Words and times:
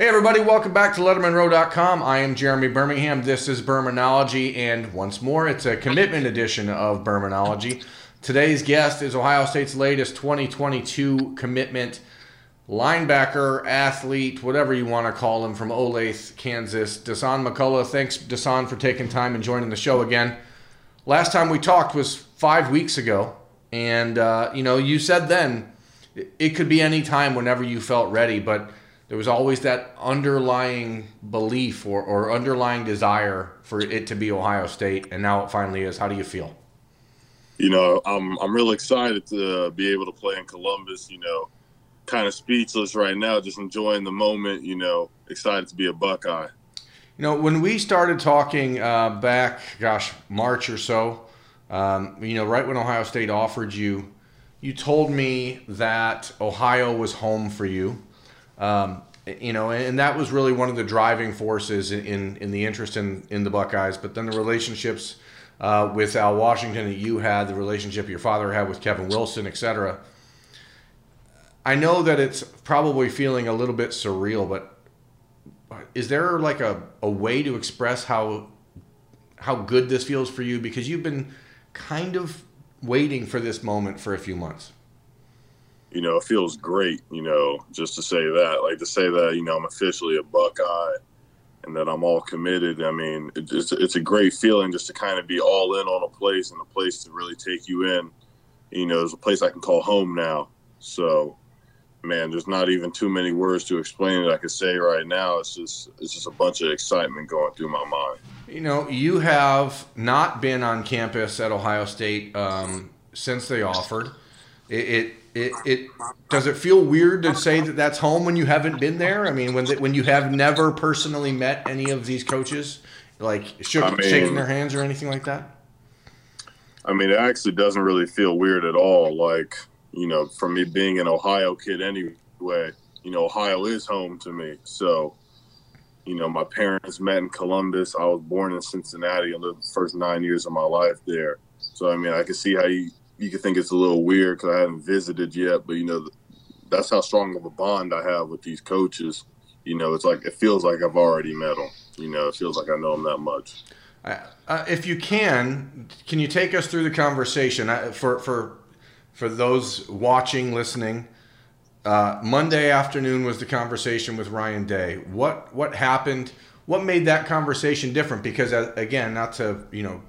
Hey, 0.00 0.06
everybody, 0.06 0.38
welcome 0.38 0.72
back 0.72 0.94
to 0.94 1.00
LettermanRow.com. 1.00 2.04
I 2.04 2.18
am 2.18 2.36
Jeremy 2.36 2.68
Birmingham. 2.68 3.24
This 3.24 3.48
is 3.48 3.60
Bermanology, 3.60 4.56
and 4.56 4.92
once 4.92 5.20
more, 5.20 5.48
it's 5.48 5.66
a 5.66 5.76
commitment 5.76 6.24
edition 6.24 6.68
of 6.68 7.02
Bermanology. 7.02 7.84
Today's 8.22 8.62
guest 8.62 9.02
is 9.02 9.16
Ohio 9.16 9.44
State's 9.44 9.74
latest 9.74 10.14
2022 10.14 11.34
commitment 11.34 11.98
linebacker, 12.68 13.66
athlete, 13.66 14.40
whatever 14.40 14.72
you 14.72 14.86
want 14.86 15.08
to 15.08 15.12
call 15.12 15.44
him, 15.44 15.52
from 15.52 15.70
Olathe, 15.70 16.36
Kansas. 16.36 16.96
Dasan 16.96 17.44
McCullough. 17.44 17.84
Thanks, 17.84 18.16
Dasan, 18.16 18.68
for 18.68 18.76
taking 18.76 19.08
time 19.08 19.34
and 19.34 19.42
joining 19.42 19.68
the 19.68 19.74
show 19.74 20.02
again. 20.02 20.36
Last 21.06 21.32
time 21.32 21.48
we 21.48 21.58
talked 21.58 21.96
was 21.96 22.14
five 22.14 22.70
weeks 22.70 22.98
ago, 22.98 23.34
and 23.72 24.16
uh, 24.16 24.52
you 24.54 24.62
know 24.62 24.76
you 24.76 25.00
said 25.00 25.26
then 25.26 25.72
it 26.38 26.50
could 26.50 26.68
be 26.68 26.80
any 26.80 27.02
time 27.02 27.34
whenever 27.34 27.64
you 27.64 27.80
felt 27.80 28.12
ready, 28.12 28.38
but 28.38 28.70
there 29.08 29.16
was 29.16 29.26
always 29.26 29.60
that 29.60 29.96
underlying 29.98 31.08
belief 31.30 31.86
or, 31.86 32.02
or 32.02 32.30
underlying 32.30 32.84
desire 32.84 33.52
for 33.62 33.80
it 33.80 34.06
to 34.08 34.14
be 34.14 34.30
Ohio 34.30 34.66
State, 34.66 35.08
and 35.10 35.22
now 35.22 35.44
it 35.44 35.50
finally 35.50 35.82
is. 35.82 35.96
How 35.96 36.08
do 36.08 36.14
you 36.14 36.24
feel? 36.24 36.54
You 37.56 37.70
know, 37.70 38.02
I'm 38.04 38.38
I'm 38.38 38.54
real 38.54 38.70
excited 38.70 39.26
to 39.26 39.70
be 39.70 39.90
able 39.92 40.06
to 40.06 40.12
play 40.12 40.36
in 40.36 40.44
Columbus. 40.44 41.10
You 41.10 41.18
know, 41.20 41.48
kind 42.06 42.26
of 42.26 42.34
speechless 42.34 42.94
right 42.94 43.16
now, 43.16 43.40
just 43.40 43.58
enjoying 43.58 44.04
the 44.04 44.12
moment. 44.12 44.62
You 44.62 44.76
know, 44.76 45.10
excited 45.28 45.68
to 45.68 45.74
be 45.74 45.86
a 45.86 45.92
Buckeye. 45.92 46.48
You 47.16 47.22
know, 47.22 47.34
when 47.34 47.60
we 47.62 47.78
started 47.78 48.20
talking 48.20 48.78
uh, 48.78 49.10
back, 49.10 49.60
gosh, 49.80 50.12
March 50.28 50.70
or 50.70 50.78
so, 50.78 51.26
um, 51.70 52.22
you 52.22 52.34
know, 52.34 52.44
right 52.44 52.64
when 52.66 52.76
Ohio 52.76 53.02
State 53.02 53.30
offered 53.30 53.74
you, 53.74 54.12
you 54.60 54.72
told 54.72 55.10
me 55.10 55.60
that 55.66 56.30
Ohio 56.40 56.94
was 56.94 57.14
home 57.14 57.50
for 57.50 57.66
you. 57.66 58.02
Um, 58.58 59.02
you 59.40 59.52
know, 59.52 59.70
and 59.70 59.98
that 59.98 60.16
was 60.16 60.30
really 60.30 60.52
one 60.52 60.68
of 60.68 60.76
the 60.76 60.84
driving 60.84 61.32
forces 61.32 61.92
in, 61.92 62.06
in, 62.06 62.36
in 62.38 62.50
the 62.50 62.64
interest 62.64 62.96
in, 62.96 63.26
in 63.30 63.44
the 63.44 63.50
Buckeyes. 63.50 63.96
But 63.96 64.14
then 64.14 64.26
the 64.26 64.36
relationships 64.36 65.16
uh, 65.60 65.90
with 65.94 66.16
Al 66.16 66.36
Washington 66.36 66.88
that 66.88 66.96
you 66.96 67.18
had, 67.18 67.48
the 67.48 67.54
relationship 67.54 68.08
your 68.08 68.18
father 68.18 68.52
had 68.52 68.68
with 68.68 68.80
Kevin 68.80 69.08
Wilson, 69.08 69.46
etc. 69.46 69.98
I 71.64 71.74
know 71.74 72.02
that 72.02 72.18
it's 72.18 72.42
probably 72.42 73.08
feeling 73.08 73.48
a 73.48 73.52
little 73.52 73.74
bit 73.74 73.90
surreal, 73.90 74.48
but 74.48 74.74
is 75.94 76.08
there 76.08 76.38
like 76.38 76.60
a, 76.60 76.82
a 77.02 77.10
way 77.10 77.42
to 77.42 77.56
express 77.56 78.04
how 78.04 78.48
how 79.36 79.54
good 79.54 79.88
this 79.88 80.04
feels 80.04 80.28
for 80.28 80.42
you? 80.42 80.58
Because 80.58 80.88
you've 80.88 81.02
been 81.02 81.32
kind 81.72 82.16
of 82.16 82.42
waiting 82.82 83.26
for 83.26 83.38
this 83.38 83.62
moment 83.62 84.00
for 84.00 84.14
a 84.14 84.18
few 84.18 84.34
months 84.34 84.72
you 85.90 86.00
know, 86.00 86.16
it 86.16 86.24
feels 86.24 86.56
great, 86.56 87.00
you 87.10 87.22
know, 87.22 87.64
just 87.72 87.94
to 87.94 88.02
say 88.02 88.22
that, 88.22 88.60
like 88.62 88.78
to 88.78 88.86
say 88.86 89.08
that, 89.08 89.34
you 89.34 89.42
know, 89.42 89.56
I'm 89.56 89.64
officially 89.64 90.16
a 90.18 90.22
Buckeye 90.22 90.96
and 91.64 91.74
that 91.76 91.88
I'm 91.88 92.04
all 92.04 92.20
committed. 92.20 92.82
I 92.82 92.90
mean, 92.90 93.30
it's, 93.34 93.72
it's 93.72 93.96
a 93.96 94.00
great 94.00 94.34
feeling 94.34 94.70
just 94.70 94.86
to 94.88 94.92
kind 94.92 95.18
of 95.18 95.26
be 95.26 95.40
all 95.40 95.80
in 95.80 95.86
on 95.86 96.02
a 96.02 96.08
place 96.08 96.50
and 96.50 96.60
a 96.60 96.64
place 96.64 97.02
to 97.04 97.10
really 97.10 97.34
take 97.34 97.68
you 97.68 97.84
in. 97.98 98.10
You 98.70 98.86
know, 98.86 98.98
there's 98.98 99.14
a 99.14 99.18
place 99.18 99.40
I 99.40 99.50
can 99.50 99.60
call 99.60 99.80
home 99.80 100.14
now. 100.14 100.48
So, 100.78 101.36
man, 102.02 102.30
there's 102.30 102.46
not 102.46 102.68
even 102.68 102.92
too 102.92 103.08
many 103.08 103.32
words 103.32 103.64
to 103.64 103.78
explain 103.78 104.22
it. 104.22 104.30
I 104.30 104.36
could 104.36 104.50
say 104.50 104.76
right 104.76 105.06
now. 105.06 105.38
It's 105.38 105.54
just, 105.54 105.88
it's 106.00 106.12
just 106.12 106.26
a 106.26 106.30
bunch 106.30 106.60
of 106.60 106.70
excitement 106.70 107.28
going 107.28 107.54
through 107.54 107.70
my 107.70 107.84
mind. 107.84 108.20
You 108.46 108.60
know, 108.60 108.88
you 108.88 109.20
have 109.20 109.86
not 109.96 110.42
been 110.42 110.62
on 110.62 110.84
campus 110.84 111.40
at 111.40 111.50
Ohio 111.50 111.86
State 111.86 112.36
um, 112.36 112.90
since 113.14 113.48
they 113.48 113.62
offered. 113.62 114.10
It, 114.68 114.88
it 114.88 115.14
it, 115.38 115.52
it 115.64 115.88
does 116.28 116.46
it 116.46 116.56
feel 116.56 116.84
weird 116.84 117.22
to 117.22 117.34
say 117.34 117.60
that 117.60 117.76
that's 117.76 117.98
home 117.98 118.24
when 118.24 118.36
you 118.36 118.46
haven't 118.46 118.80
been 118.80 118.98
there? 118.98 119.26
I 119.26 119.32
mean, 119.32 119.54
when 119.54 119.64
the, 119.64 119.76
when 119.76 119.94
you 119.94 120.02
have 120.04 120.32
never 120.32 120.72
personally 120.72 121.32
met 121.32 121.68
any 121.68 121.90
of 121.90 122.06
these 122.06 122.24
coaches, 122.24 122.80
like 123.18 123.44
shook, 123.60 123.84
I 123.84 123.90
mean, 123.90 124.00
shaking 124.02 124.34
their 124.34 124.46
hands 124.46 124.74
or 124.74 124.82
anything 124.82 125.08
like 125.08 125.24
that. 125.24 125.56
I 126.84 126.92
mean, 126.92 127.10
it 127.10 127.18
actually 127.18 127.52
doesn't 127.52 127.82
really 127.82 128.06
feel 128.06 128.38
weird 128.38 128.64
at 128.64 128.74
all. 128.74 129.16
Like 129.16 129.56
you 129.92 130.06
know, 130.06 130.26
for 130.26 130.48
me 130.48 130.64
being 130.64 131.00
an 131.00 131.08
Ohio 131.08 131.54
kid 131.54 131.80
anyway, 131.82 132.72
you 133.02 133.10
know, 133.10 133.24
Ohio 133.24 133.64
is 133.64 133.86
home 133.86 134.18
to 134.20 134.32
me. 134.32 134.58
So, 134.64 135.14
you 136.04 136.14
know, 136.14 136.28
my 136.28 136.44
parents 136.44 137.00
met 137.00 137.18
in 137.18 137.28
Columbus. 137.28 137.94
I 137.94 138.04
was 138.04 138.20
born 138.22 138.52
in 138.52 138.62
Cincinnati 138.62 139.32
and 139.32 139.42
lived 139.42 139.62
the 139.62 139.68
first 139.74 139.94
nine 139.94 140.22
years 140.22 140.46
of 140.46 140.52
my 140.52 140.62
life 140.62 140.98
there. 141.06 141.38
So, 141.58 141.90
I 141.90 141.96
mean, 141.96 142.12
I 142.12 142.22
can 142.22 142.34
see 142.34 142.54
how 142.54 142.66
you 142.66 142.90
you 143.18 143.30
could 143.30 143.40
think 143.40 143.56
it's 143.56 143.72
a 143.72 143.76
little 143.76 144.04
weird 144.04 144.38
because 144.38 144.54
I 144.54 144.60
haven't 144.60 144.82
visited 144.82 145.34
yet, 145.34 145.66
but 145.66 145.74
you 145.74 145.84
know, 145.84 146.08
that's 146.70 146.90
how 146.90 147.00
strong 147.00 147.36
of 147.36 147.44
a 147.44 147.50
bond 147.50 147.92
I 147.92 148.02
have 148.08 148.28
with 148.28 148.42
these 148.42 148.60
coaches. 148.60 149.24
You 149.64 149.76
know, 149.76 149.94
it's 149.94 150.04
like 150.04 150.24
it 150.24 150.34
feels 150.34 150.64
like 150.64 150.82
I've 150.82 150.96
already 150.96 151.34
met 151.34 151.56
them. 151.56 151.68
You 151.96 152.10
know, 152.10 152.28
it 152.28 152.36
feels 152.36 152.56
like 152.56 152.70
I 152.70 152.76
know 152.76 152.92
them 152.92 153.04
that 153.04 153.18
much. 153.18 153.64
Uh, 154.04 154.64
if 154.68 154.86
you 154.86 154.96
can, 154.96 155.88
can 156.06 156.18
you 156.18 156.28
take 156.28 156.54
us 156.54 156.66
through 156.66 156.84
the 156.84 156.90
conversation 156.90 157.68
uh, 157.68 157.90
for 157.92 158.18
for 158.20 158.56
for 159.12 159.28
those 159.28 159.88
watching, 159.88 160.54
listening? 160.54 161.08
Uh, 161.84 162.20
Monday 162.22 162.70
afternoon 162.70 163.24
was 163.24 163.38
the 163.38 163.46
conversation 163.46 164.16
with 164.16 164.28
Ryan 164.28 164.66
Day. 164.66 164.96
What 164.96 165.54
what 165.54 165.74
happened? 165.74 166.32
What 166.66 166.84
made 166.84 167.06
that 167.06 167.26
conversation 167.26 167.92
different? 167.92 168.22
Because 168.22 168.52
uh, 168.52 168.72
again, 168.76 169.12
not 169.12 169.32
to 169.34 169.66
you 169.72 169.82
know 169.82 170.02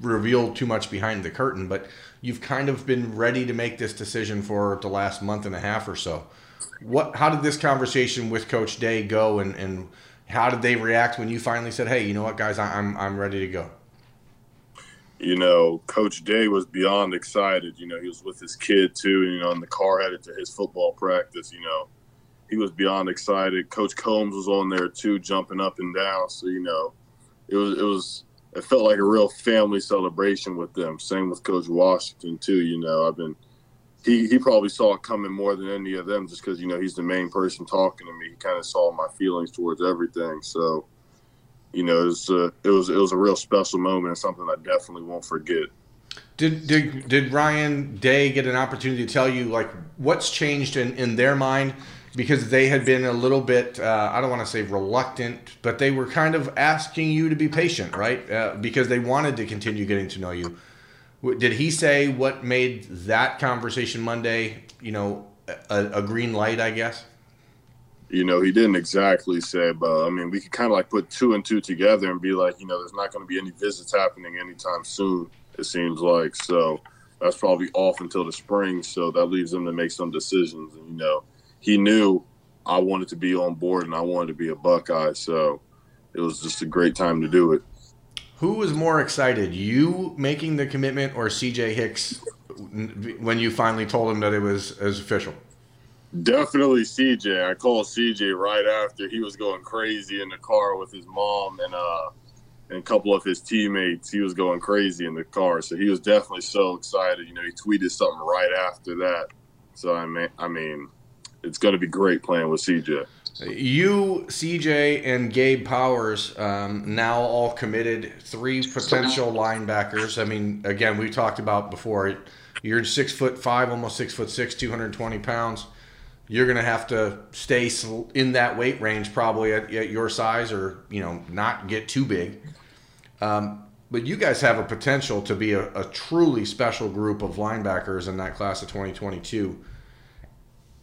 reveal 0.00 0.52
too 0.52 0.66
much 0.66 0.90
behind 0.90 1.22
the 1.22 1.30
curtain, 1.30 1.68
but 1.68 1.86
you've 2.20 2.40
kind 2.40 2.68
of 2.68 2.86
been 2.86 3.14
ready 3.16 3.44
to 3.46 3.52
make 3.52 3.78
this 3.78 3.92
decision 3.92 4.42
for 4.42 4.78
the 4.80 4.88
last 4.88 5.22
month 5.22 5.46
and 5.46 5.54
a 5.54 5.60
half 5.60 5.88
or 5.88 5.96
so. 5.96 6.26
What? 6.80 7.16
How 7.16 7.30
did 7.30 7.42
this 7.42 7.56
conversation 7.56 8.30
with 8.30 8.48
Coach 8.48 8.78
Day 8.78 9.02
go, 9.02 9.38
and, 9.38 9.54
and 9.56 9.88
how 10.26 10.50
did 10.50 10.62
they 10.62 10.76
react 10.76 11.18
when 11.18 11.28
you 11.28 11.38
finally 11.38 11.70
said, 11.70 11.88
"Hey, 11.88 12.06
you 12.06 12.14
know 12.14 12.22
what, 12.22 12.36
guys, 12.36 12.58
I'm 12.58 12.96
I'm 12.96 13.16
ready 13.16 13.40
to 13.40 13.48
go"? 13.48 13.70
You 15.18 15.36
know, 15.36 15.80
Coach 15.86 16.24
Day 16.24 16.48
was 16.48 16.66
beyond 16.66 17.14
excited. 17.14 17.78
You 17.78 17.86
know, 17.86 18.00
he 18.00 18.08
was 18.08 18.22
with 18.24 18.40
his 18.40 18.56
kid 18.56 18.94
too. 18.94 19.22
and 19.22 19.32
You 19.32 19.40
know, 19.40 19.52
in 19.52 19.60
the 19.60 19.66
car 19.66 20.00
headed 20.00 20.22
to 20.24 20.34
his 20.34 20.50
football 20.50 20.92
practice. 20.92 21.52
You 21.52 21.60
know, 21.60 21.88
he 22.50 22.56
was 22.56 22.70
beyond 22.70 23.08
excited. 23.08 23.70
Coach 23.70 23.96
Coombs 23.96 24.34
was 24.34 24.48
on 24.48 24.68
there 24.68 24.88
too, 24.88 25.18
jumping 25.18 25.60
up 25.60 25.78
and 25.78 25.94
down. 25.94 26.28
So 26.28 26.48
you 26.48 26.60
know, 26.60 26.92
it 27.48 27.56
was 27.56 27.78
it 27.78 27.84
was 27.84 28.24
it 28.54 28.64
felt 28.64 28.82
like 28.82 28.98
a 28.98 29.04
real 29.04 29.28
family 29.28 29.80
celebration 29.80 30.56
with 30.56 30.72
them. 30.74 30.98
Same 30.98 31.30
with 31.30 31.42
Coach 31.42 31.68
Washington 31.68 32.38
too. 32.38 32.60
You 32.60 32.80
know, 32.80 33.08
I've 33.08 33.16
been 33.16 33.34
he 34.04 34.28
he 34.28 34.38
probably 34.38 34.68
saw 34.68 34.94
it 34.94 35.02
coming 35.02 35.32
more 35.32 35.56
than 35.56 35.68
any 35.68 35.94
of 35.94 36.06
them, 36.06 36.28
just 36.28 36.42
because 36.42 36.60
you 36.60 36.66
know 36.66 36.80
he's 36.80 36.94
the 36.94 37.02
main 37.02 37.30
person 37.30 37.64
talking 37.66 38.06
to 38.06 38.12
me. 38.12 38.30
He 38.30 38.36
kind 38.36 38.58
of 38.58 38.66
saw 38.66 38.92
my 38.92 39.08
feelings 39.18 39.50
towards 39.50 39.82
everything. 39.82 40.40
So, 40.42 40.86
you 41.72 41.82
know, 41.82 42.02
it 42.02 42.06
was 42.06 42.30
uh, 42.30 42.50
it 42.62 42.68
was 42.70 42.90
it 42.90 42.96
was 42.96 43.12
a 43.12 43.16
real 43.16 43.36
special 43.36 43.78
moment 43.78 44.08
and 44.08 44.18
something 44.18 44.46
I 44.48 44.56
definitely 44.62 45.02
won't 45.02 45.24
forget. 45.24 45.64
Did 46.36 46.66
did 46.66 47.08
did 47.08 47.32
Ryan 47.32 47.96
Day 47.96 48.30
get 48.30 48.46
an 48.46 48.56
opportunity 48.56 49.06
to 49.06 49.12
tell 49.12 49.28
you 49.28 49.46
like 49.46 49.70
what's 49.96 50.30
changed 50.30 50.76
in 50.76 50.94
in 50.96 51.16
their 51.16 51.34
mind? 51.34 51.74
Because 52.16 52.50
they 52.50 52.68
had 52.68 52.84
been 52.84 53.04
a 53.04 53.12
little 53.12 53.40
bit 53.40 53.80
uh, 53.80 54.10
i 54.12 54.20
don't 54.20 54.30
want 54.30 54.40
to 54.40 54.46
say 54.46 54.62
reluctant 54.62 55.38
but 55.62 55.78
they 55.78 55.90
were 55.90 56.06
kind 56.06 56.34
of 56.34 56.52
asking 56.56 57.10
you 57.10 57.28
to 57.28 57.36
be 57.36 57.48
patient 57.48 57.94
right? 57.96 58.30
Uh, 58.30 58.54
because 58.60 58.88
they 58.88 58.98
wanted 58.98 59.36
to 59.36 59.46
continue 59.46 59.84
getting 59.84 60.08
to 60.08 60.20
know 60.20 60.30
you. 60.30 60.56
Did 61.38 61.54
he 61.54 61.70
say 61.70 62.08
what 62.08 62.44
made 62.44 62.84
that 62.84 63.38
conversation 63.38 64.00
monday 64.00 64.64
you 64.80 64.92
know 64.92 65.26
a, 65.70 65.86
a 65.94 66.02
green 66.02 66.32
light 66.32 66.60
i 66.60 66.70
guess? 66.70 67.04
You 68.10 68.24
know 68.24 68.40
he 68.42 68.52
didn't 68.52 68.76
exactly 68.76 69.40
say 69.40 69.72
but 69.72 70.06
i 70.06 70.10
mean 70.10 70.30
we 70.30 70.40
could 70.40 70.52
kind 70.52 70.70
of 70.70 70.76
like 70.76 70.90
put 70.90 71.10
two 71.10 71.34
and 71.34 71.44
two 71.44 71.60
together 71.60 72.10
and 72.10 72.20
be 72.20 72.32
like 72.32 72.60
you 72.60 72.66
know 72.66 72.78
there's 72.78 72.92
not 72.94 73.12
going 73.12 73.24
to 73.24 73.28
be 73.28 73.38
any 73.38 73.50
visits 73.50 73.92
happening 73.92 74.38
anytime 74.38 74.84
soon 74.84 75.30
it 75.58 75.64
seems 75.64 76.00
like. 76.00 76.34
So 76.36 76.80
that's 77.20 77.36
probably 77.36 77.70
off 77.74 78.00
until 78.00 78.24
the 78.24 78.32
spring 78.32 78.82
so 78.82 79.10
that 79.12 79.26
leaves 79.26 79.50
them 79.50 79.64
to 79.64 79.72
make 79.72 79.90
some 79.90 80.10
decisions 80.10 80.74
and 80.74 80.88
you 80.90 80.96
know 80.96 81.22
he 81.64 81.78
knew 81.78 82.22
I 82.66 82.76
wanted 82.76 83.08
to 83.08 83.16
be 83.16 83.34
on 83.34 83.54
board 83.54 83.84
and 83.84 83.94
I 83.94 84.00
wanted 84.02 84.28
to 84.28 84.34
be 84.34 84.48
a 84.48 84.54
Buckeye. 84.54 85.14
So 85.14 85.62
it 86.12 86.20
was 86.20 86.42
just 86.42 86.60
a 86.60 86.66
great 86.66 86.94
time 86.94 87.22
to 87.22 87.28
do 87.28 87.54
it. 87.54 87.62
Who 88.36 88.54
was 88.54 88.74
more 88.74 89.00
excited, 89.00 89.54
you 89.54 90.14
making 90.18 90.56
the 90.56 90.66
commitment 90.66 91.16
or 91.16 91.28
CJ 91.28 91.72
Hicks 91.72 92.22
when 93.18 93.38
you 93.38 93.50
finally 93.50 93.86
told 93.86 94.12
him 94.12 94.20
that 94.20 94.34
it 94.34 94.40
was 94.40 94.78
as 94.78 95.00
official? 95.00 95.32
Definitely 96.22 96.82
CJ. 96.82 97.48
I 97.48 97.54
called 97.54 97.86
CJ 97.86 98.38
right 98.38 98.66
after 98.66 99.08
he 99.08 99.20
was 99.20 99.34
going 99.34 99.62
crazy 99.62 100.20
in 100.20 100.28
the 100.28 100.36
car 100.36 100.76
with 100.76 100.92
his 100.92 101.06
mom 101.06 101.60
and 101.60 101.74
uh 101.74 102.10
and 102.70 102.78
a 102.78 102.82
couple 102.82 103.14
of 103.14 103.24
his 103.24 103.40
teammates. 103.40 104.10
He 104.10 104.20
was 104.20 104.34
going 104.34 104.60
crazy 104.60 105.06
in 105.06 105.14
the 105.14 105.24
car, 105.24 105.62
so 105.62 105.76
he 105.76 105.88
was 105.88 106.00
definitely 106.00 106.42
so 106.42 106.76
excited. 106.76 107.26
You 107.26 107.34
know, 107.34 107.42
he 107.42 107.52
tweeted 107.52 107.90
something 107.90 108.20
right 108.20 108.52
after 108.52 108.94
that. 108.96 109.28
So 109.74 109.94
I 109.94 110.04
mean, 110.06 110.28
I 110.38 110.48
mean, 110.48 110.88
it's 111.44 111.58
going 111.58 111.72
to 111.72 111.78
be 111.78 111.86
great 111.86 112.22
playing 112.22 112.48
with 112.48 112.60
CJ. 112.60 113.06
You, 113.40 114.26
CJ, 114.28 115.04
and 115.04 115.32
Gabe 115.32 115.66
Powers 115.66 116.38
um, 116.38 116.94
now 116.94 117.20
all 117.20 117.52
committed. 117.52 118.12
Three 118.20 118.62
potential 118.62 119.32
linebackers. 119.32 120.20
I 120.20 120.24
mean, 120.24 120.62
again, 120.64 120.98
we 120.98 121.10
talked 121.10 121.40
about 121.40 121.70
before. 121.70 122.16
You're 122.62 122.84
six 122.84 123.12
foot 123.12 123.36
five, 123.36 123.70
almost 123.70 123.96
six 123.96 124.14
foot 124.14 124.30
six, 124.30 124.54
220 124.54 125.18
pounds. 125.18 125.66
you're 126.28 126.46
going 126.46 126.56
to 126.56 126.62
have 126.62 126.86
to 126.86 127.18
stay 127.32 127.70
in 128.14 128.32
that 128.32 128.56
weight 128.56 128.80
range 128.80 129.12
probably 129.12 129.52
at, 129.52 129.72
at, 129.74 129.90
your 129.90 130.08
size 130.08 130.52
or 130.52 130.78
you 130.88 131.00
know 131.00 131.22
not 131.28 131.68
get 131.68 131.86
too 131.88 132.04
big 132.04 132.40
um, 133.20 133.62
but 133.90 134.06
you 134.06 134.16
guys 134.16 134.40
have 134.40 134.58
a 134.58 134.62
potential 134.64 135.20
to 135.22 135.34
be 135.34 135.52
a, 135.52 135.70
a, 135.74 135.84
truly 135.84 136.44
special 136.44 136.88
group 136.88 137.20
of 137.22 137.36
linebackers 137.36 138.08
in 138.08 138.16
that 138.16 138.34
class 138.34 138.62
of 138.62 138.68
2022 138.68 139.62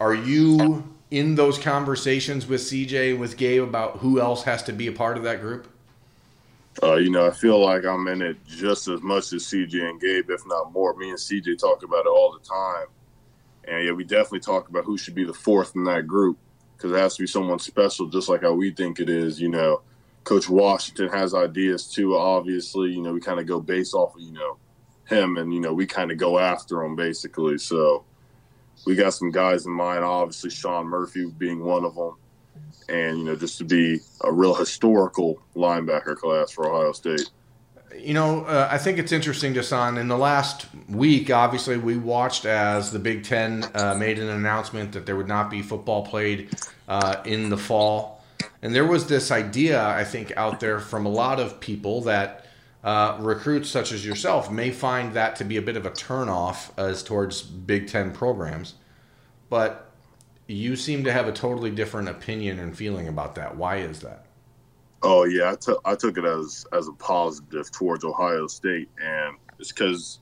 are 0.01 0.13
you 0.13 0.83
in 1.11 1.35
those 1.35 1.57
conversations 1.57 2.47
with 2.47 2.61
cj 2.61 3.17
with 3.17 3.37
gabe 3.37 3.63
about 3.63 3.97
who 3.97 4.19
else 4.19 4.43
has 4.43 4.63
to 4.63 4.73
be 4.73 4.87
a 4.87 4.91
part 4.91 5.17
of 5.17 5.23
that 5.23 5.39
group 5.39 5.67
uh, 6.81 6.95
you 6.95 7.09
know, 7.09 7.27
I 7.27 7.31
feel 7.31 7.59
like 7.59 7.85
I'm 7.85 8.07
in 8.07 8.21
it 8.21 8.37
just 8.45 8.87
as 8.87 9.01
much 9.01 9.33
as 9.33 9.43
CJ 9.43 9.89
and 9.89 9.99
Gabe, 9.99 10.29
if 10.29 10.41
not 10.47 10.71
more. 10.71 10.95
Me 10.95 11.09
and 11.09 11.17
CJ 11.17 11.59
talk 11.59 11.83
about 11.83 12.05
it 12.05 12.09
all 12.09 12.31
the 12.31 12.39
time. 12.39 12.87
And 13.65 13.85
yeah, 13.85 13.91
we 13.91 14.03
definitely 14.03 14.39
talk 14.39 14.69
about 14.69 14.85
who 14.85 14.97
should 14.97 15.13
be 15.13 15.25
the 15.25 15.33
fourth 15.33 15.75
in 15.75 15.83
that 15.83 16.07
group 16.07 16.37
because 16.75 16.91
it 16.91 16.97
has 16.97 17.15
to 17.15 17.23
be 17.23 17.27
someone 17.27 17.59
special, 17.59 18.07
just 18.07 18.29
like 18.29 18.41
how 18.41 18.53
we 18.53 18.71
think 18.71 18.99
it 18.99 19.09
is. 19.09 19.39
You 19.39 19.49
know, 19.49 19.81
Coach 20.23 20.49
Washington 20.49 21.09
has 21.09 21.33
ideas 21.33 21.87
too. 21.87 22.15
Obviously, 22.17 22.91
you 22.91 23.01
know, 23.01 23.13
we 23.13 23.19
kind 23.19 23.39
of 23.39 23.45
go 23.45 23.59
based 23.59 23.93
off 23.93 24.15
of 24.15 24.21
you 24.21 24.31
know 24.31 24.57
him, 25.07 25.37
and 25.37 25.53
you 25.53 25.59
know, 25.59 25.73
we 25.73 25.85
kind 25.85 26.09
of 26.09 26.17
go 26.17 26.39
after 26.39 26.81
him 26.83 26.95
basically. 26.95 27.57
So 27.57 28.05
we 28.85 28.95
got 28.95 29.13
some 29.13 29.31
guys 29.31 29.65
in 29.65 29.71
mind. 29.71 30.03
Obviously, 30.03 30.49
Sean 30.49 30.87
Murphy 30.87 31.25
being 31.37 31.63
one 31.63 31.85
of 31.85 31.95
them 31.95 32.15
and 32.89 33.17
you 33.17 33.23
know 33.23 33.35
just 33.35 33.57
to 33.57 33.63
be 33.63 33.99
a 34.23 34.31
real 34.31 34.53
historical 34.53 35.39
linebacker 35.55 36.15
class 36.15 36.51
for 36.51 36.69
Ohio 36.69 36.91
State. 36.91 37.29
You 37.97 38.13
know, 38.13 38.45
uh, 38.45 38.69
I 38.71 38.77
think 38.77 38.99
it's 38.99 39.11
interesting, 39.11 39.53
Dasan. 39.53 39.99
In 39.99 40.07
the 40.07 40.17
last 40.17 40.67
week, 40.87 41.29
obviously, 41.29 41.77
we 41.77 41.97
watched 41.97 42.45
as 42.45 42.91
the 42.91 42.99
Big 42.99 43.25
Ten 43.25 43.69
uh, 43.73 43.95
made 43.95 44.17
an 44.17 44.29
announcement 44.29 44.93
that 44.93 45.05
there 45.05 45.17
would 45.17 45.27
not 45.27 45.49
be 45.49 45.61
football 45.61 46.05
played 46.05 46.49
uh, 46.87 47.17
in 47.25 47.49
the 47.49 47.57
fall. 47.57 48.23
And 48.61 48.73
there 48.73 48.85
was 48.85 49.07
this 49.07 49.29
idea, 49.29 49.83
I 49.83 50.05
think, 50.05 50.31
out 50.37 50.61
there 50.61 50.79
from 50.79 51.05
a 51.05 51.09
lot 51.09 51.39
of 51.39 51.59
people 51.59 52.01
that 52.01 52.40
uh, 52.83 53.17
recruits 53.19 53.69
such 53.69 53.91
as 53.91 54.05
yourself 54.05 54.51
may 54.51 54.71
find 54.71 55.13
that 55.13 55.35
to 55.37 55.43
be 55.43 55.57
a 55.57 55.61
bit 55.61 55.77
of 55.77 55.85
a 55.85 55.91
turnoff 55.91 56.71
as 56.77 57.03
towards 57.03 57.41
Big 57.41 57.87
Ten 57.87 58.11
programs. 58.11 58.75
But 59.49 59.91
you 60.47 60.75
seem 60.75 61.03
to 61.03 61.11
have 61.11 61.27
a 61.27 61.31
totally 61.31 61.71
different 61.71 62.09
opinion 62.09 62.59
and 62.59 62.75
feeling 62.75 63.07
about 63.07 63.35
that. 63.35 63.55
Why 63.55 63.77
is 63.77 63.99
that? 63.99 64.25
Oh 65.03 65.23
yeah, 65.23 65.51
I 65.51 65.55
took 65.55 65.81
I 65.85 65.95
took 65.95 66.17
it 66.17 66.25
as 66.25 66.65
as 66.73 66.87
a 66.87 66.93
positive 66.93 67.71
towards 67.71 68.03
Ohio 68.03 68.47
State, 68.47 68.89
and 69.01 69.35
it's 69.59 69.71
because 69.71 70.19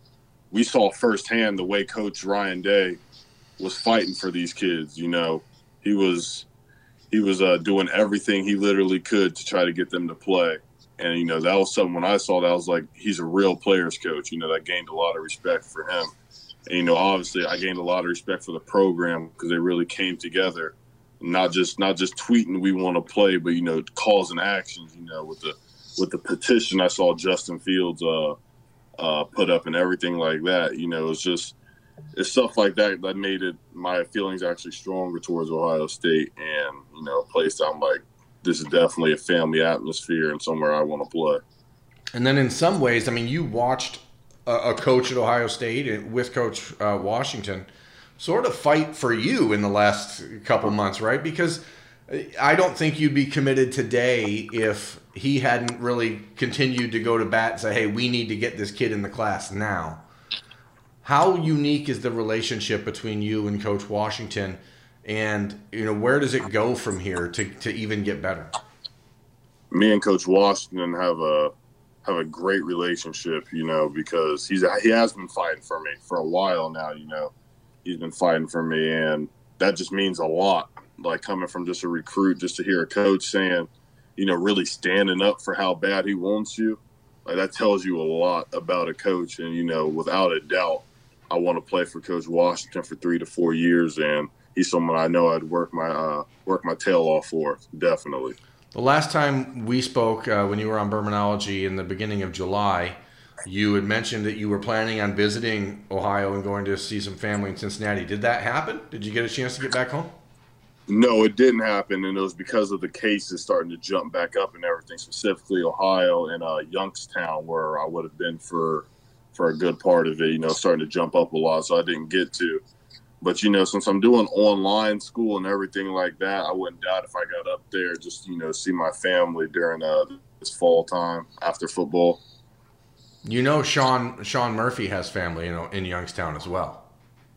we 0.52 0.64
saw 0.64 0.92
firsthand 0.92 1.60
the 1.60 1.66
way 1.66 1.84
Coach 1.84 2.24
Ryan 2.24 2.62
Day 2.62 2.98
was 3.60 3.78
fighting 3.78 4.14
for 4.14 4.32
these 4.32 4.54
kids. 4.54 4.98
You 4.98 5.10
know, 5.10 5.44
he 5.82 5.94
was 5.94 6.46
he 7.12 7.20
was 7.20 7.42
uh, 7.42 7.58
doing 7.58 7.90
everything 7.90 8.44
he 8.44 8.56
literally 8.56 9.00
could 9.00 9.36
to 9.36 9.46
try 9.46 9.66
to 9.66 9.74
get 9.74 9.90
them 9.90 10.08
to 10.08 10.16
play. 10.16 10.58
And 11.00 11.18
you 11.18 11.26
know 11.26 11.40
that 11.40 11.56
was 11.56 11.74
something 11.74 11.94
when 11.94 12.04
I 12.04 12.18
saw 12.18 12.42
that 12.42 12.48
I 12.48 12.54
was 12.54 12.68
like, 12.68 12.84
he's 12.94 13.20
a 13.20 13.26
real 13.26 13.56
players 13.56 13.98
coach. 13.98 14.32
You 14.32 14.38
know 14.38 14.52
that 14.54 14.66
gained 14.66 14.90
a 14.90 14.96
lot 14.96 15.16
of 15.16 15.24
respect 15.24 15.66
for 15.66 15.90
him. 15.90 16.06
And, 16.68 16.78
you 16.78 16.84
know, 16.84 16.96
obviously, 16.96 17.46
I 17.46 17.58
gained 17.58 17.78
a 17.78 17.84
lot 17.84 18.00
of 18.00 18.06
respect 18.06 18.44
for 18.44 18.52
the 18.52 18.60
program 18.60 19.30
because 19.30 19.50
they 19.50 19.58
really 19.58 19.86
came 19.86 20.18
together, 20.18 20.76
not 21.22 21.52
just 21.52 21.80
not 21.80 21.96
just 21.96 22.18
tweeting 22.18 22.60
we 22.60 22.74
want 22.74 22.96
to 22.96 23.02
play, 23.02 23.38
but 23.38 23.52
you 23.52 23.62
know, 23.62 23.82
calls 23.96 24.32
and 24.32 24.40
actions. 24.40 24.96
You 24.96 25.06
know, 25.06 25.24
with 25.24 25.40
the 25.40 25.56
with 25.98 26.12
the 26.12 26.18
petition 26.18 26.82
I 26.82 26.88
saw 26.88 27.16
Justin 27.16 27.60
Fields 27.60 28.04
uh, 28.04 28.36
uh, 29.00 29.24
put 29.24 29.50
up 29.50 29.68
and 29.68 29.76
everything 29.76 30.18
like 30.18 30.44
that. 30.44 30.78
You 30.78 30.88
know, 30.88 31.10
it's 31.10 31.22
just 31.22 31.56
it's 32.16 32.32
stuff 32.32 32.58
like 32.58 32.76
that 32.76 33.02
that 33.02 33.16
made 33.16 33.42
it 33.42 33.56
my 33.74 34.04
feelings 34.06 34.44
actually 34.44 34.72
stronger 34.72 35.20
towards 35.20 35.50
Ohio 35.50 35.88
State, 35.88 36.32
and 36.38 36.78
you 36.96 37.04
know, 37.04 37.22
a 37.22 37.26
place 37.26 37.60
I'm 37.60 37.80
like, 37.80 38.02
this 38.44 38.60
is 38.60 38.66
definitely 38.66 39.14
a 39.14 39.18
family 39.18 39.62
atmosphere 39.62 40.32
and 40.32 40.42
somewhere 40.42 40.74
I 40.74 40.82
want 40.82 41.04
to 41.04 41.10
play. 41.10 41.40
And 42.14 42.26
then 42.26 42.38
in 42.38 42.50
some 42.50 42.80
ways, 42.80 43.08
I 43.08 43.12
mean, 43.12 43.28
you 43.28 43.44
watched 43.44 44.00
a, 44.48 44.74
coach 44.74 45.12
at 45.12 45.18
Ohio 45.18 45.48
State 45.48 46.06
with 46.06 46.34
Coach 46.34 46.74
uh, 46.82 46.98
Washington 47.02 47.66
sort 48.18 48.46
of 48.46 48.56
fight 48.56 48.96
for 48.96 49.14
you 49.14 49.54
in 49.54 49.62
the 49.62 49.70
last 49.70 50.24
couple 50.44 50.70
months, 50.72 51.02
right? 51.02 51.22
Because 51.24 51.64
I 52.40 52.56
don't 52.56 52.76
think 52.76 53.00
you'd 53.00 53.14
be 53.14 53.28
committed 53.28 53.72
today 53.72 54.50
if 54.52 55.00
he 55.14 55.40
hadn't 55.40 55.80
really 55.80 56.22
continued 56.36 56.92
to 56.94 57.00
go 57.00 57.18
to 57.18 57.26
bat 57.26 57.54
and 57.54 57.62
say, 57.62 57.74
hey, 57.74 57.88
we 57.88 58.10
need 58.10 58.30
to 58.30 58.36
get 58.36 58.58
this 58.58 58.72
kid 58.72 58.92
in 58.92 59.04
the 59.04 59.10
class 59.10 59.52
now. 59.52 60.02
How 61.04 61.36
unique 61.36 61.90
is 61.90 62.02
the 62.02 62.12
relationship 62.12 62.84
between 62.84 63.22
you 63.22 63.48
and 63.48 63.62
Coach 63.62 63.88
Washington? 63.90 64.58
And, 65.10 65.60
you 65.72 65.86
know, 65.86 65.94
where 65.94 66.20
does 66.20 66.36
it 66.36 66.52
go 66.52 66.76
from 66.76 67.00
here 67.00 67.28
to, 67.30 67.44
to 67.44 67.74
even 67.74 68.04
get 68.04 68.22
better? 68.22 68.48
Me 69.72 69.92
and 69.92 70.02
Coach 70.02 70.28
Washington 70.28 70.94
have 70.94 71.20
a 71.20 71.52
have 72.04 72.18
a 72.18 72.24
great 72.24 72.64
relationship, 72.64 73.52
you 73.52 73.66
know, 73.66 73.90
because 73.90 74.48
he's 74.48 74.64
he 74.84 74.90
has 74.90 75.12
been 75.14 75.28
fighting 75.28 75.64
for 75.64 75.80
me 75.80 75.92
for 76.00 76.20
a 76.20 76.24
while 76.24 76.70
now, 76.70 76.92
you 76.92 77.08
know. 77.08 77.32
He's 77.84 77.98
been 77.98 78.12
fighting 78.12 78.48
for 78.48 78.62
me 78.62 78.94
and 78.94 79.28
that 79.58 79.76
just 79.76 79.92
means 79.92 80.20
a 80.20 80.26
lot. 80.26 80.70
Like 81.00 81.24
coming 81.24 81.48
from 81.48 81.66
just 81.66 81.84
a 81.84 81.88
recruit, 81.88 82.38
just 82.38 82.56
to 82.58 82.64
hear 82.64 82.84
a 82.84 82.88
coach 82.88 83.26
saying, 83.26 83.68
you 84.16 84.28
know, 84.28 84.36
really 84.36 84.66
standing 84.66 85.24
up 85.24 85.42
for 85.42 85.56
how 85.56 85.74
bad 85.74 86.06
he 86.06 86.14
wants 86.14 86.56
you, 86.56 86.78
like 87.26 87.36
that 87.38 87.52
tells 87.52 87.84
you 87.84 88.00
a 88.00 88.04
lot 88.04 88.48
about 88.54 88.90
a 88.90 88.94
coach. 88.94 89.40
And, 89.40 89.56
you 89.56 89.64
know, 89.64 89.88
without 89.88 90.32
a 90.32 90.40
doubt, 90.40 90.84
I 91.32 91.38
want 91.38 91.58
to 91.58 91.68
play 91.68 91.86
for 91.86 92.00
Coach 92.00 92.28
Washington 92.28 92.84
for 92.84 92.96
three 92.96 93.18
to 93.18 93.26
four 93.26 93.54
years 93.54 93.98
and 93.98 94.30
he's 94.60 94.70
someone 94.70 94.98
I 94.98 95.08
know 95.08 95.30
I'd 95.30 95.44
work 95.44 95.74
my 95.74 95.88
uh, 95.88 96.24
work 96.46 96.66
my 96.66 96.76
tail 96.76 97.02
off 97.02 97.28
for, 97.28 97.60
definitely. 97.78 98.36
The 98.72 98.82
last 98.82 99.10
time 99.10 99.66
we 99.66 99.82
spoke, 99.82 100.28
uh, 100.28 100.46
when 100.46 100.60
you 100.60 100.68
were 100.68 100.78
on 100.78 100.92
Bermanology 100.92 101.66
in 101.66 101.78
the 101.78 101.84
beginning 101.84 102.22
of 102.24 102.34
July, 102.34 102.98
you 103.46 103.74
had 103.76 103.86
mentioned 103.86 104.26
that 104.26 104.36
you 104.36 104.50
were 104.50 104.60
planning 104.60 105.00
on 105.00 105.16
visiting 105.16 105.86
Ohio 105.90 106.34
and 106.34 106.44
going 106.44 106.66
to 106.66 106.78
see 106.78 107.00
some 107.00 107.16
family 107.16 107.52
in 107.52 107.58
Cincinnati. 107.58 108.06
Did 108.06 108.22
that 108.22 108.44
happen? 108.44 108.82
Did 108.92 109.06
you 109.06 109.14
get 109.14 109.24
a 109.24 109.30
chance 109.30 109.56
to 109.56 109.62
get 109.62 109.72
back 109.72 109.90
home? 109.90 110.12
No, 110.90 111.24
it 111.24 111.36
didn't 111.38 111.62
happen, 111.62 112.04
and 112.04 112.18
it 112.18 112.22
was 112.22 112.34
because 112.34 112.72
of 112.72 112.82
the 112.82 112.90
cases 112.90 113.42
starting 113.42 113.72
to 113.72 113.78
jump 113.78 114.12
back 114.12 114.36
up 114.36 114.56
and 114.56 114.66
everything. 114.66 114.98
Specifically, 114.98 115.64
Ohio 115.64 116.28
and 116.28 116.44
uh, 116.44 116.60
Youngstown, 116.70 117.48
where 117.48 117.80
I 117.80 117.86
would 117.86 118.04
have 118.04 118.18
been 118.18 118.38
for 118.38 118.86
for 119.32 119.50
a 119.50 119.58
good 119.58 119.80
part 119.80 120.06
of 120.08 120.20
it. 120.20 120.32
You 120.32 120.40
know, 120.40 120.50
starting 120.50 120.86
to 120.86 120.92
jump 120.92 121.16
up 121.16 121.32
a 121.32 121.38
lot, 121.38 121.62
so 121.62 121.80
I 121.80 121.82
didn't 121.82 122.10
get 122.10 122.34
to. 122.34 122.62
But 123.22 123.44
you 123.44 123.50
know, 123.50 123.66
since 123.66 123.88
I'm 123.88 124.00
doing 124.00 124.28
online 124.28 125.00
school 125.00 125.38
and 125.38 125.46
everything 125.46 125.88
like 125.88 126.18
that, 126.20 126.46
I 126.46 126.52
wouldn't 126.52 126.82
doubt 126.82 127.04
if 127.04 127.16
I 127.16 127.24
got 127.26 127.52
up 127.52 127.62
there 127.72 127.96
just 127.96 128.28
you 128.28 128.38
know 128.38 128.52
see 128.52 128.72
my 128.72 128.92
family 128.92 129.48
during 129.48 129.84
uh, 129.84 130.06
this 130.40 130.56
fall 130.56 130.86
time 130.86 131.28
after 131.42 131.68
football. 131.68 132.22
You 133.26 133.44
know, 133.44 133.62
Sean 133.62 134.24
Sean 134.24 134.54
Murphy 134.54 134.88
has 134.88 135.10
family 135.10 135.48
you 135.48 135.52
know 135.52 135.68
in 135.72 135.86
Youngstown 135.86 136.36
as 136.36 136.48
well. 136.48 136.86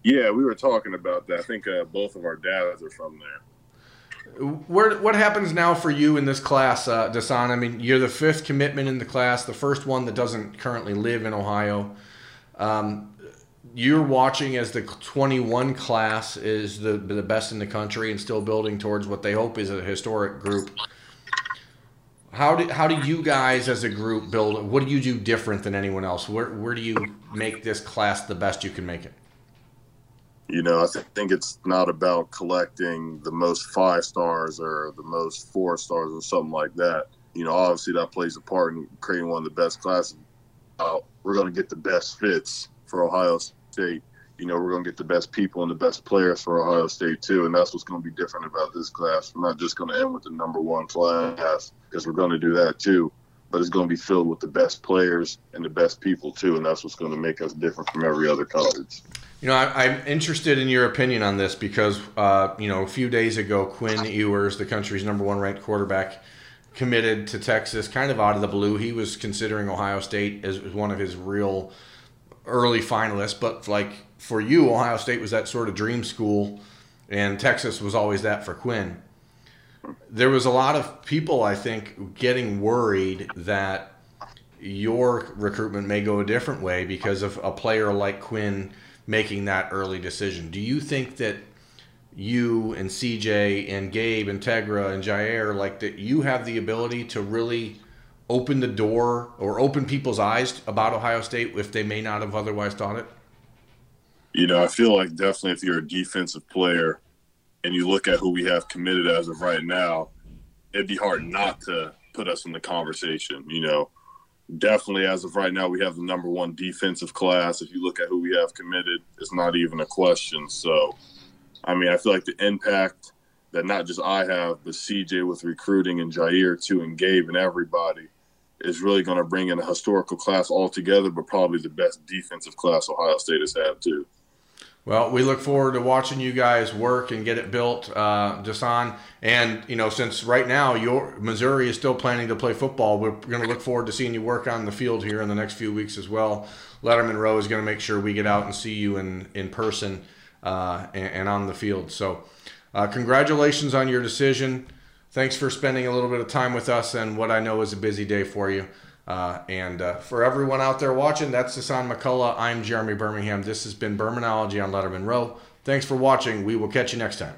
Yeah, 0.05 0.31
we 0.31 0.45
were 0.45 0.55
talking 0.55 0.95
about 0.95 1.27
that. 1.29 1.41
I 1.41 1.43
think 1.43 1.67
uh, 1.67 1.85
both 1.85 2.17
of 2.17 2.25
our 2.25 2.37
dads 2.37 2.83
are 2.83 2.91
from 2.91 3.19
there. 3.19 4.49
Where, 4.67 4.99
what 4.99 5.15
happens 5.15 5.53
now 5.53 5.75
for 5.75 5.91
you 5.91 6.17
in 6.17 6.25
this 6.25 6.41
class, 6.41 6.89
uh, 6.89 7.13
Dasan? 7.13 7.51
I 7.51 7.57
mean, 7.57 7.81
you're 7.81 7.99
the 7.99 8.09
fifth 8.09 8.45
commitment 8.45 8.89
in 8.89 8.99
the 8.99 9.05
class, 9.05 9.45
the 9.45 9.53
first 9.53 9.87
one 9.87 10.07
that 10.07 10.15
doesn't 10.15 10.59
currently 10.59 10.95
live 10.95 11.25
in 11.25 11.35
Ohio. 11.35 11.95
Um, 12.57 13.12
you're 13.75 14.03
watching 14.03 14.57
as 14.57 14.73
the 14.73 14.83
21 14.83 15.75
class 15.75 16.37
is 16.37 16.81
the 16.81 16.93
the 16.99 17.23
best 17.23 17.53
in 17.53 17.59
the 17.59 17.67
country 17.67 18.11
and 18.11 18.21
still 18.21 18.41
building 18.41 18.79
towards 18.79 19.07
what 19.07 19.23
they 19.23 19.33
hope 19.33 19.59
is 19.59 19.71
a 19.71 19.81
historic 19.81 20.41
group. 20.41 20.71
How 22.33 22.57
do 22.57 22.69
how 22.69 22.89
do 22.89 22.97
you 23.07 23.23
guys 23.23 23.69
as 23.69 23.85
a 23.85 23.89
group 23.89 24.31
build? 24.31 24.65
What 24.65 24.85
do 24.85 24.91
you 24.91 25.01
do 25.01 25.19
different 25.19 25.63
than 25.63 25.75
anyone 25.75 26.05
else? 26.05 26.29
Where 26.29 26.51
where 26.51 26.75
do 26.75 26.81
you 26.81 27.15
make 27.35 27.63
this 27.63 27.81
class 27.81 28.23
the 28.23 28.35
best 28.35 28.65
you 28.65 28.71
can 28.71 28.85
make 28.85 29.05
it? 29.05 29.13
You 30.49 30.63
know, 30.63 30.83
I 30.83 30.87
think 31.15 31.31
it's 31.31 31.59
not 31.65 31.89
about 31.89 32.31
collecting 32.31 33.21
the 33.21 33.33
most 33.33 33.67
five 33.71 34.05
stars 34.05 34.61
or 34.61 34.93
the 34.97 35.03
most 35.03 35.51
four 35.53 35.79
stars 35.79 36.13
or 36.13 36.21
something 36.21 36.51
like 36.51 36.75
that. 36.75 37.07
You 37.33 37.45
know, 37.45 37.53
obviously 37.53 37.95
that 37.95 38.13
plays 38.13 38.37
a 38.37 38.41
part 38.41 38.75
in 38.75 38.87
creating 39.01 39.31
one 39.31 39.39
of 39.39 39.45
the 39.45 39.63
best 39.63 39.81
classes. 39.81 40.17
Uh, 40.79 40.99
we're 41.23 41.35
going 41.35 41.47
to 41.47 41.53
get 41.53 41.71
the 41.71 41.77
best 41.77 42.19
fits 42.19 42.69
for 42.93 43.05
Ohio 43.05 43.39
State, 43.39 44.03
you 44.37 44.45
know, 44.47 44.61
we're 44.61 44.71
going 44.71 44.85
to 44.85 44.91
get 44.91 44.99
the 44.99 45.05
best 45.05 45.33
people 45.33 45.63
and 45.63 45.71
the 45.71 45.75
best 45.75 46.05
players 46.05 46.43
for 46.43 46.63
Ohio 46.63 46.87
State 46.87 47.23
too, 47.23 47.47
and 47.47 47.55
that's 47.55 47.73
what's 47.73 47.85
going 47.85 48.03
to 48.03 48.05
be 48.09 48.15
different 48.15 48.45
about 48.45 48.75
this 48.75 48.91
class. 48.91 49.33
We're 49.35 49.49
not 49.49 49.59
just 49.59 49.77
going 49.77 49.91
to 49.91 49.99
end 49.99 50.13
with 50.13 50.25
the 50.25 50.31
number 50.31 50.61
one 50.61 50.87
class 50.87 51.73
because 51.89 52.07
we're 52.07 52.13
going 52.13 52.33
to 52.33 52.39
do 52.39 52.53
that 52.53 52.79
too, 52.79 53.11
but 53.51 53.63
it's 53.63 53.71
going 53.71 53.89
to 53.89 53.89
be 53.89 53.97
filled 53.97 54.29
with 54.29 54.41
the 54.41 54.47
best 54.47 54.83
players 54.83 55.39
and 55.55 55.65
the 55.65 55.71
best 55.71 56.03
people 56.03 56.33
too, 56.33 56.57
and 56.57 56.67
that's 56.67 56.85
what's 56.85 56.97
going 56.97 57.13
to 57.13 57.17
make 57.17 57.41
us 57.41 57.55
different 57.55 57.89
from 57.91 58.05
every 58.05 58.29
other 58.29 58.45
college. 58.45 59.01
You 59.41 59.49
know, 59.49 59.55
I, 59.55 59.85
am 59.85 60.07
interested 60.07 60.59
in 60.59 60.69
your 60.69 60.85
opinion 60.85 61.23
on 61.23 61.39
this 61.39 61.55
because, 61.55 61.99
uh, 62.19 62.55
you 62.59 62.69
know, 62.69 62.83
a 62.83 62.87
few 62.87 63.09
days 63.09 63.39
ago, 63.39 63.65
Quinn 63.65 64.05
Ewers, 64.05 64.59
the 64.59 64.67
country's 64.67 65.03
number 65.03 65.25
one 65.25 65.39
ranked 65.39 65.63
quarterback, 65.63 66.23
committed 66.75 67.27
to 67.29 67.39
Texas 67.39 67.89
kind 67.89 68.11
of 68.11 68.21
out 68.21 68.35
of 68.35 68.43
the 68.43 68.49
blue. 68.49 68.77
He 68.77 68.93
was 68.93 69.17
considering 69.17 69.69
Ohio 69.69 70.01
State 70.01 70.45
as 70.45 70.61
one 70.61 70.91
of 70.91 70.99
his 70.99 71.17
real 71.17 71.73
early 72.47 72.81
finalists, 72.81 73.39
but 73.39 73.69
like 73.69 73.93
for 74.19 74.41
you, 74.41 74.73
Ohio 74.73 74.97
State 74.97 75.21
was 75.21 75.31
that 75.31 75.49
sort 75.49 75.69
of 75.69 75.75
dream 75.75 76.05
school. 76.05 76.61
and 77.09 77.39
Texas 77.39 77.81
was 77.81 77.95
always 77.95 78.23
that 78.23 78.45
for 78.45 78.55
Quinn. 78.55 79.03
There 80.09 80.31
was 80.31 80.47
a 80.47 80.51
lot 80.51 80.77
of 80.77 81.05
people, 81.05 81.43
I 81.43 81.55
think, 81.55 82.15
getting 82.15 82.61
worried 82.61 83.31
that 83.37 83.93
your 84.61 85.33
recruitment 85.37 85.89
may 85.89 86.01
go 86.01 86.21
a 86.21 86.25
different 86.25 86.63
way 86.63 86.85
because 86.85 87.23
of 87.23 87.39
a 87.43 87.51
player 87.51 87.93
like 87.93 88.21
Quinn 88.21 88.73
making 89.07 89.45
that 89.47 89.69
early 89.73 89.99
decision. 89.99 90.51
Do 90.51 90.61
you 90.61 90.81
think 90.81 91.17
that 91.17 91.37
you 92.15 92.73
and 92.75 92.89
CJ 92.89 93.71
and 93.71 93.91
Gabe 93.91 94.29
and 94.29 94.41
Tegra 94.41 94.93
and 94.93 95.03
Jyaire, 95.03 95.55
like 95.55 95.81
that 95.81 95.99
you 95.99 96.23
have 96.23 96.47
the 96.47 96.59
ability 96.59 97.05
to 97.07 97.21
really 97.21 97.81
open 98.29 98.61
the 98.61 98.69
door 98.69 99.33
or 99.39 99.61
open 99.61 99.85
people's 99.85 100.19
eyes 100.19 100.63
about 100.67 100.93
Ohio 100.93 101.21
State 101.21 101.57
if 101.57 101.73
they 101.73 101.83
may 101.83 102.01
not 102.01 102.21
have 102.23 102.35
otherwise 102.35 102.75
thought 102.75 102.97
it? 102.97 103.07
You 104.33 104.47
know, 104.47 104.63
I 104.63 104.69
feel 104.69 104.97
like 104.97 105.11
definitely 105.11 105.53
if 105.53 105.63
you're 105.63 105.79
a 105.79 105.87
defensive 105.87 106.49
player 106.49 107.01
and 107.65 107.75
you 107.75 107.89
look 107.89 108.09
at 108.09 108.19
who 108.19 108.31
we 108.31 108.45
have 108.45 108.69
committed 108.69 109.07
as 109.07 109.29
of 109.29 109.41
right 109.41 109.63
now, 109.63 110.09
it'd 110.73 110.87
be 110.87 110.97
hard 110.97 111.25
not 111.25 111.61
to 111.63 111.93
put 112.15 112.29
us 112.29 112.47
in 112.47 112.53
the 112.53 112.61
conversation. 112.61 113.45
You 113.49 113.61
know, 113.61 113.91
definitely 114.59 115.07
as 115.07 115.25
of 115.25 115.37
right 115.37 115.53
now, 115.53 115.69
we 115.69 115.81
have 115.85 115.97
the 115.97 116.03
number 116.03 116.29
one 116.29 116.55
defensive 116.55 117.13
class. 117.15 117.63
If 117.63 117.73
you 117.73 117.83
look 117.83 118.01
at 118.01 118.09
who 118.09 118.21
we 118.21 118.35
have 118.37 118.55
committed, 118.55 119.01
it's 119.21 119.33
not 119.33 119.57
even 119.57 119.81
a 119.81 119.87
question. 119.87 120.49
So, 120.49 120.97
I 121.65 121.75
mean, 121.75 121.89
I 121.89 121.97
feel 121.97 122.13
like 122.13 122.25
the 122.25 122.45
impact 122.45 123.12
that 123.53 123.67
not 123.67 123.87
just 123.87 124.01
I 124.01 124.25
have, 124.25 124.65
but 124.65 124.75
CJ 124.75 125.27
with 125.27 125.45
recruiting 125.45 126.01
and 126.01 126.13
Jyaire 126.13 126.63
too, 126.63 126.83
and 126.83 126.99
Gabe 126.99 127.29
and 127.29 127.37
everybody 127.37 128.09
is 128.61 128.81
really 128.81 129.03
going 129.03 129.19
to 129.19 129.25
bring 129.25 129.49
in 129.49 129.59
a 129.59 129.67
historical 129.67 130.17
class 130.17 130.51
altogether, 130.51 131.11
but 131.11 131.27
probably 131.27 131.59
the 131.59 131.69
best 131.69 132.05
defensive 132.07 132.57
class 132.57 132.89
Ohio 132.89 133.19
State 133.19 133.41
has 133.41 133.55
had 133.55 133.81
too. 133.81 134.07
Well, 134.85 135.13
we 135.13 135.23
look 135.23 135.39
forward 135.39 135.75
to 135.75 135.81
watching 135.81 136.19
you 136.19 136.33
guys 136.33 136.75
work 136.75 137.13
and 137.13 137.25
get 137.25 137.39
it 137.39 137.53
built, 137.53 137.89
uh, 137.95 138.43
Dasan. 138.43 138.97
And 139.21 139.63
you 139.69 139.77
know, 139.77 139.91
since 139.91 140.25
right 140.25 140.47
now 140.47 140.75
your 140.75 141.17
Missouri 141.21 141.69
is 141.69 141.77
still 141.77 141.95
planning 141.95 142.27
to 142.29 142.35
play 142.35 142.53
football, 142.53 142.99
we're 142.99 143.13
going 143.13 143.43
to 143.43 143.49
look 143.49 143.61
forward 143.61 143.87
to 143.87 143.93
seeing 143.93 144.13
you 144.13 144.23
work 144.23 144.49
on 144.49 144.65
the 144.65 144.73
field 144.73 145.05
here 145.05 145.23
in 145.23 145.29
the 145.29 145.37
next 145.37 145.55
few 145.55 145.73
weeks 145.73 145.97
as 145.99 146.09
well. 146.09 146.49
Letterman 146.83 147.17
Row 147.17 147.39
is 147.39 147.47
going 147.47 147.63
to 147.63 147.65
make 147.65 147.79
sure 147.79 148.01
we 148.01 148.13
get 148.13 148.27
out 148.27 148.45
and 148.45 148.53
see 148.53 148.75
you 148.75 148.97
in 148.97 149.29
in 149.35 149.51
person 149.51 150.03
uh, 150.43 150.89
and, 150.95 151.07
and, 151.07 151.29
on 151.29 151.47
the 151.47 151.55
field. 151.55 151.93
So, 151.93 152.25
uh, 152.75 152.87
congratulations 152.87 153.75
on 153.75 153.89
your 153.89 154.03
decision. 154.03 154.67
Thanks 155.11 155.37
for 155.37 155.51
spending 155.51 155.87
a 155.87 155.93
little 155.93 156.09
bit 156.09 156.21
of 156.21 156.29
time 156.29 156.55
with 156.55 156.69
us 156.69 156.95
and 156.95 157.19
what 157.19 157.31
I 157.31 157.41
know 157.41 157.61
is 157.61 157.73
a 157.73 157.77
busy 157.77 158.05
day 158.05 158.25
for 158.25 158.51
you. 158.51 158.67
Uh, 159.07 159.41
and 159.49 159.83
uh, 159.83 159.97
for 159.97 160.23
everyone 160.25 160.61
out 160.61 160.79
there 160.79 160.93
watching, 160.93 161.31
that's 161.31 161.57
Dasan 161.59 161.93
McCullough. 161.93 162.35
I'm 162.39 162.63
Jeremy 162.63 162.95
Birmingham. 162.95 163.43
This 163.43 163.65
has 163.65 163.75
been 163.75 163.99
Bermanology 163.99 164.63
on 164.63 164.71
Letterman 164.71 165.05
Row. 165.05 165.37
Thanks 165.65 165.85
for 165.85 165.97
watching. 165.97 166.45
We 166.45 166.57
will 166.57 166.69
catch 166.69 166.93
you 166.93 166.99
next 166.99 167.19
time. 167.19 167.35